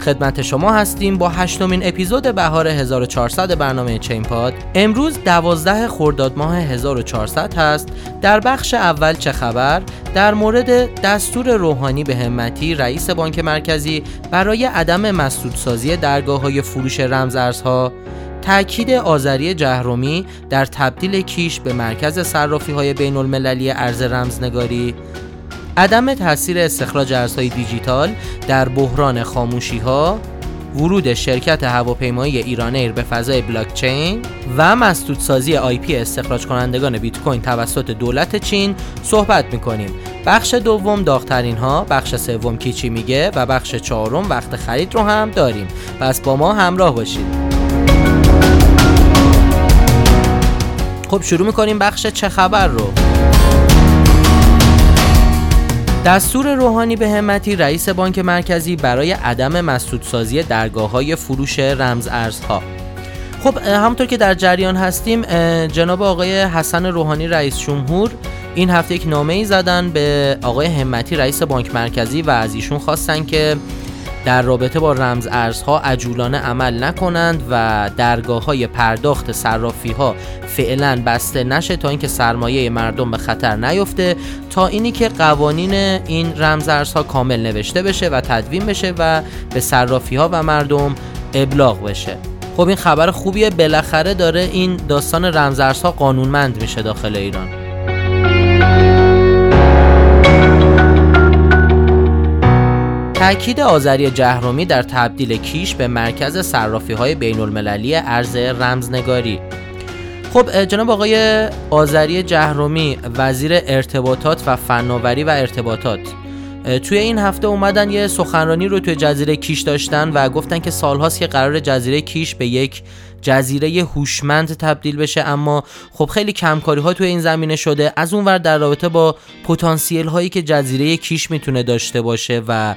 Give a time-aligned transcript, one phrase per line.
[0.00, 4.54] خدمت شما هستیم با هشتمین اپیزود بهار 1400 برنامه چین پاد.
[4.74, 7.88] امروز 12 خرداد ماه 1400 هست.
[8.22, 9.82] در بخش اول چه خبر؟
[10.14, 17.00] در مورد دستور روحانی به همتی رئیس بانک مرکزی برای عدم مسدودسازی درگاه های فروش
[17.00, 17.92] رمزارزها
[18.42, 24.94] تأکید آذری جهرومی در تبدیل کیش به مرکز صرافی های بین المللی ارز رمزنگاری
[25.76, 28.10] عدم تاثیر استخراج ارزهای دیجیتال
[28.48, 30.18] در بحران خاموشی ها
[30.76, 34.22] ورود شرکت هواپیمایی ایران ایر به فضای بلاکچین
[34.56, 39.90] و مسدودسازی آی پی استخراج کنندگان بیت کوین توسط دولت چین صحبت می‌کنیم.
[40.26, 45.30] بخش دوم داغترین ها بخش سوم کیچی میگه و بخش چهارم وقت خرید رو هم
[45.30, 45.68] داریم.
[46.00, 47.26] پس با ما همراه باشید.
[51.10, 52.92] خب شروع می‌کنیم بخش چه خبر رو.
[56.04, 62.62] دستور روحانی به همتی رئیس بانک مرکزی برای عدم مسدودسازی درگاه های فروش رمز ارزها.
[63.44, 65.22] خب همونطور که در جریان هستیم
[65.66, 68.10] جناب آقای حسن روحانی رئیس جمهور
[68.54, 72.78] این هفته یک نامه ای زدن به آقای همتی رئیس بانک مرکزی و از ایشون
[72.78, 73.56] خواستن که
[74.24, 80.14] در رابطه با رمز ارزها عجولانه عمل نکنند و درگاه های پرداخت صرافی ها
[80.46, 84.16] فعلا بسته نشه تا اینکه سرمایه مردم به خطر نیفته
[84.50, 85.74] تا اینی که قوانین
[86.06, 89.22] این رمز ارزها کامل نوشته بشه و تدوین بشه و
[89.54, 90.94] به صرافی ها و مردم
[91.34, 92.16] ابلاغ بشه.
[92.56, 97.59] خب این خبر خوبیه بالاخره داره این داستان رمزارزها قانونمند میشه داخل ایران.
[103.20, 109.40] تأکید آذری جهرومی در تبدیل کیش به مرکز صرافی های بین المللی ارز رمزنگاری.
[110.32, 116.00] خب جناب آقای آذری جهرومی وزیر ارتباطات و فناوری و ارتباطات
[116.82, 121.18] توی این هفته اومدن یه سخنرانی رو توی جزیره کیش داشتن و گفتن که سالهاست
[121.18, 122.82] که قرار جزیره کیش به یک
[123.22, 127.92] جزیره هوشمند تبدیل بشه اما خب خیلی کمکاری ها توی این زمینه شده.
[127.96, 132.74] از اونور در رابطه با پتانسیل هایی که جزیره کیش می‌تونه داشته باشه و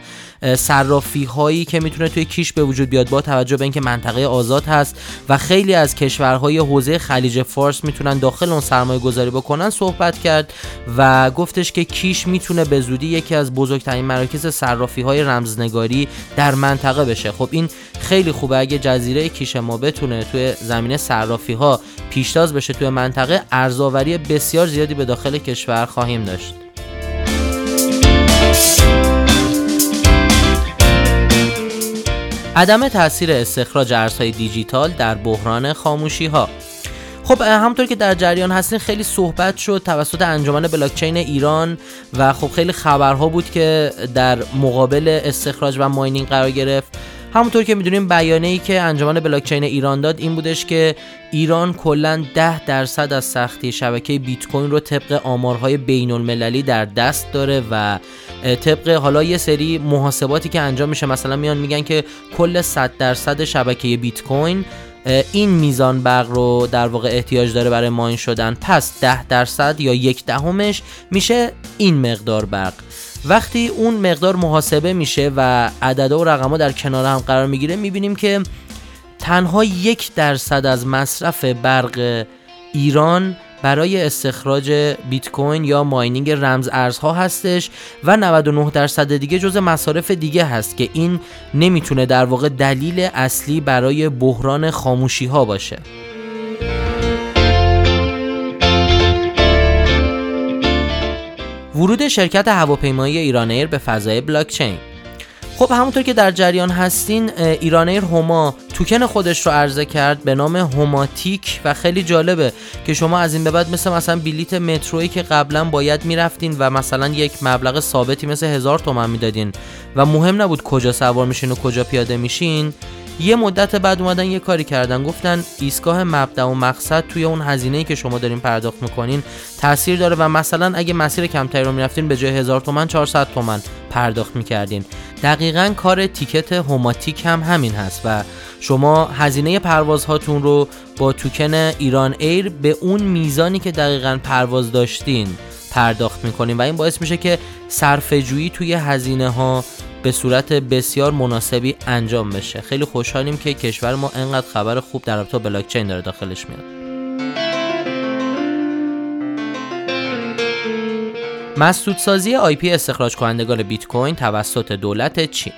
[0.56, 4.64] صرافی هایی که می‌تونه توی کیش به وجود بیاد با توجه به اینکه منطقه آزاد
[4.64, 10.20] هست و خیلی از کشورهای حوزه خلیج فارس می‌تونن داخل اون سرمایه گذاری بکنن صحبت
[10.20, 10.54] کرد
[10.98, 16.56] و گفتش که کیش می‌تونه به زودی یکی از بزرگترین مراکز صرافی های رمزنگاری در
[16.56, 17.32] منطقه بشه.
[17.32, 21.80] خب این خیلی خوبه اگه جزیره کیش ما بتونه توی زمینه صرافی ها
[22.10, 26.54] پیشتاز بشه توی منطقه ارزآوری بسیار زیادی به داخل کشور خواهیم داشت.
[32.56, 36.50] عدم تاثیر استخراج ارزهای دیجیتال در بحران خاموشی ها
[37.24, 41.78] خب همطور که در جریان هستین خیلی صحبت شد توسط انجمن بلاکچین ایران
[42.18, 46.98] و خب خیلی خبرها بود که در مقابل استخراج و ماینینگ قرار گرفت.
[47.34, 50.96] همونطور که می‌دونیم بیانیه ای که انجمن بلاکچین ایران داد این بودش که
[51.32, 56.86] ایران کلا 10 درصد از سختی شبکه بیت کوین رو طبق آمارهای بین المللی در
[56.86, 58.00] دست داره و
[58.44, 62.04] طبق حالا یه سری محاسباتی که انجام میشه مثلا میان میگن که
[62.38, 64.66] کل 100 درصد شبکه بیت کوین
[65.32, 68.58] این میزان برق رو در واقع احتیاج داره برای ماین شدن.
[68.62, 72.74] پس 10 درصد یا یک دهمش میشه این مقدار برق.
[73.26, 78.16] وقتی اون مقدار محاسبه میشه و عددا و رقمها در کنار هم قرار می‌گیره می‌بینیم
[78.16, 78.42] که
[79.20, 82.26] تنها یک درصد از مصرف برق
[82.74, 87.70] ایران برای استخراج بیت کوین یا ماینینگ رمز ارزها هستش
[88.04, 91.20] و 99 درصد دیگه جز مصارف دیگه هست که این
[91.54, 95.80] نمی‌تونه در واقع دلیل اصلی برای بحران خاموشی ها باشه.
[101.76, 104.78] ورود شرکت هواپیمایی ایرانایر به فضای بلاکچین.
[105.58, 110.56] خب همونطور که در جریان هستین ایرانایر هما توکن خودش رو عرضه کرد به نام
[110.56, 112.54] هوماتیک و خیلی جالبه
[112.86, 116.70] که شما از این به بعد مثل مثلا بلیت مترویی که قبلا باید می‌رفتین و
[116.70, 119.52] مثلا یک مبلغ ثابتی مثل هزار تومن می‌دادین
[119.96, 122.74] و مهم نبود کجا سوار میشین و کجا پیاده میشین
[123.20, 125.04] یه مدت بعد اومدن یه کاری کردن.
[125.04, 129.24] گفتن ایستگاه مبدا و مقصد توی اون هزینه که شما دارین پرداخت می‌کنین
[129.62, 133.62] تاثیر داره و مثلا اگه مسیر کمتری رو می‌رفتین به جای 1000 تومن 400 تومن
[133.90, 134.86] پرداخت می‌کردین.
[135.24, 138.24] دقیقا کار تیکت هوماتیک هم همین هست و
[138.60, 140.68] شما هزینه پروازهاتون رو
[140.98, 145.28] با توکن ایران ایر به اون میزانی که دقیقا پرواز داشتین
[145.72, 149.64] پرداخت می‌کنین و این باعث میشه که صرفه جویی توی هزینه ها
[150.04, 152.62] به صورت بسیار مناسبی انجام بشه.
[152.62, 156.64] خیلی خوشحالیم که کشور ما انقدر خبر خوب در رابطه بلاک چین داره داخلش میاد.
[161.58, 165.54] مسدودسازی آی پی استخراج کنندگان بیت کوین توسط دولت چین.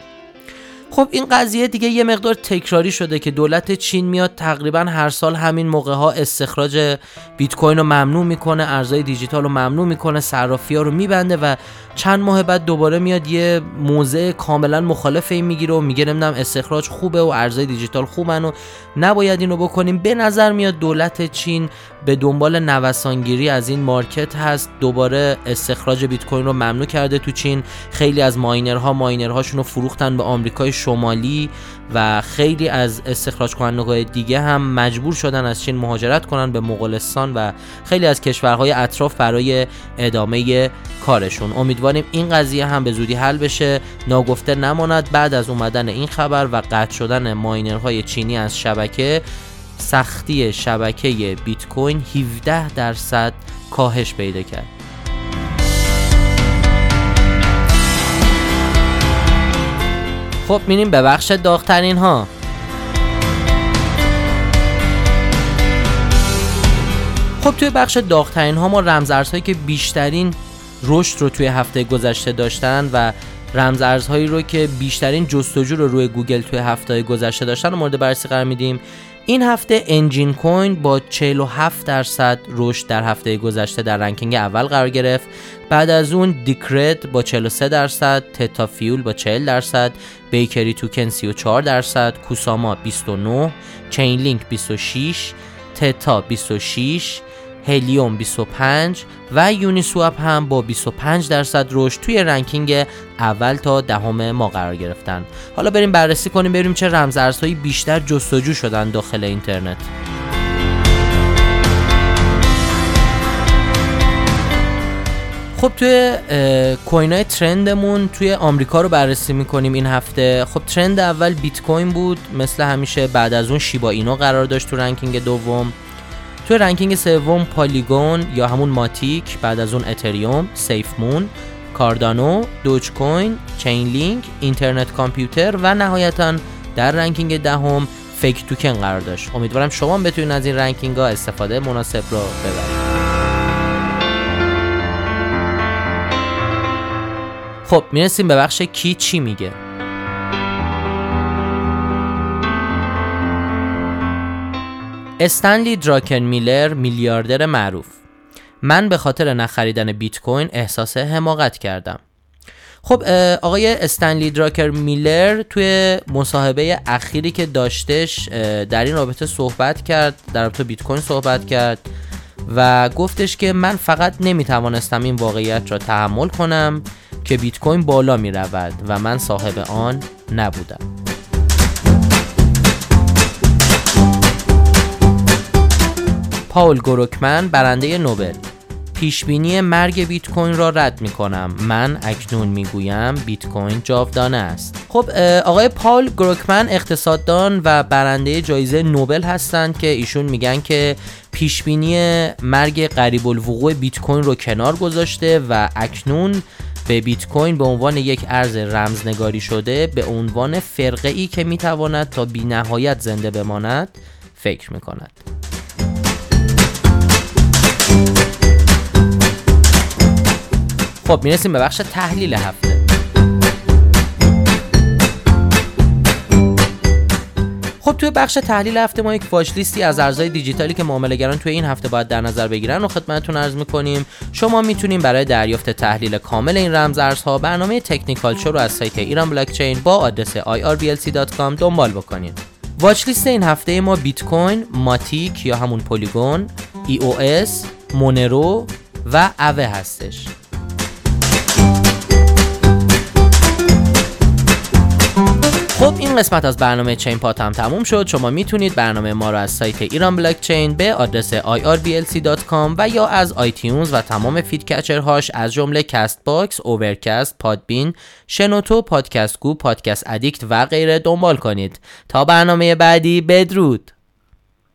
[0.95, 5.35] خب این قضیه دیگه یه مقدار تکراری شده که دولت چین میاد تقریبا هر سال
[5.35, 6.97] همین موقع ها استخراج
[7.37, 11.55] بیت کوین رو ممنوع می‌کنه ارزهای دیجیتال رو ممنوع می‌کنه صرافی ها رو میبنده و
[11.95, 16.89] چند ماه بعد دوباره میاد یه موضع کاملا مخالف این می‌گیره و میگه نمی‌دونم استخراج
[16.89, 18.51] خوبه و ارزهای دیجیتال خوبن و
[18.97, 19.97] نباید اینو بکنیم.
[19.97, 21.69] به نظر میاد دولت چین
[22.05, 24.69] به دنبال نوسانگیری از این مارکت هست.
[24.79, 27.63] دوباره استخراج بیت کوین رو ممنوع کرده تو چین.
[27.91, 31.49] خیلی از ماینرها ماینرهاشون رو فروختن به آمریکای شمالی
[31.93, 37.33] و خیلی از استخراج کنندگان دیگه هم مجبور شدن از چین مهاجرت کنن به مغولستان
[37.33, 37.51] و
[37.85, 39.67] خیلی از کشورهای اطراف برای
[39.97, 40.69] ادامه
[41.05, 41.53] کارشون.
[41.53, 43.81] امیدواریم این قضیه هم به زودی حل بشه.
[44.07, 49.21] ناگفته نماند بعد از اومدن این خبر و قطع شدن ماینرهای چینی از شبکه
[49.77, 53.33] سختی شبکه بیت کوین 17 درصد
[53.71, 54.74] کاهش پیدا کرد.
[60.47, 62.27] خب میریم به بخش داغترین ها
[67.43, 70.33] خب توی بخش داغترین ها ما رمزارزهایی که بیشترین
[70.83, 73.11] رشد رو توی هفته گذشته داشتن و
[73.53, 78.27] رمزارزهایی رو که بیشترین جستجو رو روی گوگل توی هفته گذشته داشتن و مورد بررسی
[78.29, 78.79] قرار میدیم.
[79.27, 84.89] این هفته Enjin Coin با 47 درصد رشد در هفته گذشته در ranking اول قرار
[84.89, 85.27] گرفت.
[85.69, 89.91] بعد از اون Decred با 43 درصد Theta Fuel با 40 درصد
[90.31, 93.53] BakeryToken 34 درصد Kusama 29
[93.89, 95.33] Chainlink 26
[95.75, 97.21] Theta 26
[97.67, 102.85] Helium 25 و Uniswap هم با 25 درصد رشد توی ranking
[103.19, 105.25] اول تا دهم ما قرار گرفتن.
[105.55, 109.77] حالا بریم بررسی کنیم بریم چه رمزارزهایی بیشتر جستجو شدن داخل اینترنت.
[115.57, 116.17] خب توی
[116.85, 120.45] coin های trend مون توی آمریکا رو بررسی می‌کنیم این هفته.
[120.45, 124.69] خب trend اول بیت کوین بود مثل همیشه بعد از اون Shiba Inu قرار داشت
[124.69, 125.73] تو ranking دوم.
[126.47, 131.29] توی ranking سوم Polygon یا همون Matic بعد از اون Ethereum SafeMoon
[131.73, 136.33] Cardano Dogecoin Chainlink Internet Computer و نهایتا
[136.75, 139.35] در ranking دهم FEG Token قرار داشت.
[139.35, 142.85] امیدوارم شما بتونید از این ranking ها استفاده مناسب رو ببرید.
[147.65, 149.64] خب می‌رسیم به بخش کی چی میگه.
[155.19, 157.85] استنلی دراکن میلر میلیاردر معروف.
[158.61, 161.99] من به خاطر نخریدن بیت کوین احساس حماقت کردم.
[162.83, 163.03] خب
[163.41, 168.29] آقای استنلی دراکر میلر توی مصاحبه اخیری که داشتش
[168.69, 171.79] در این رابطه صحبت کرد در رابطه بیت کوین صحبت کرد
[172.55, 176.81] و گفتش که من فقط نمی‌توانستم این واقعیت را تحمل کنم
[177.23, 179.99] که بیت کوین بالا می رود و من صاحب آن
[180.31, 180.79] نبودم.
[186.55, 188.33] پاول گروکمن برنده نوبل.
[188.93, 194.37] پیشبینی مرگ بیت کوین را رد می کنم من اکنون می گویم بیت کوین جاودانه
[194.37, 194.85] است.
[194.89, 195.09] خب
[195.45, 200.95] آقای پاول گروکمن اقتصاددان و برنده جایزه نوبل هستند که ایشون میگن که
[201.31, 206.43] پیشبینی مرگ قریب الوقوع بیت کوین رو کنار گذاشته و اکنون
[206.87, 212.09] به بیت کوین به عنوان یک ارز رمزنگاری شده به عنوان فرقه ای که می‌تواند
[212.09, 213.97] تا بی نهایت زنده بماند
[214.35, 215.11] فکر می کند.
[221.07, 222.85] خب می‌رسیم به بخش تحلیل هفته.
[227.81, 231.51] خب توی بخش تحلیل هفته ما یک واچ لیستی از ارزهای دیجیتالی که معاملهگران توی
[231.51, 234.05] این هفته باید در نظر بگیرن و خدمتتون عرض می‌کنیم.
[234.31, 238.97] شما می‌تونیم برای دریافت تحلیل کامل این رمز ارزها برنامه Technical Show رو از سایت
[238.97, 242.39] ایران بلاکچین با آدرس irblc.com دنبال بکنید
[242.79, 246.47] watch list این هفته ما بیت کوین، Matic یا همون Polygon،
[246.87, 247.49] EOS،
[247.93, 248.67] Monero
[249.13, 250.25] و اوه هستش.
[255.79, 258.07] خب این قسمت از برنامه چین پاد هم تموم شد.
[258.07, 263.07] شما می‌تونید برنامه ما رو از سایت ایران بلاک چین به آدرس irblc.com و یا
[263.07, 267.93] از iTunes و تمام feed catcher هاش از جمله Castbox، Overcast، Podbean،
[268.27, 271.79] شنوتو، پادکست گو، پادکست ادیکت و غیره دنبال کنید.
[272.09, 273.91] تا برنامه بعدی بدرود!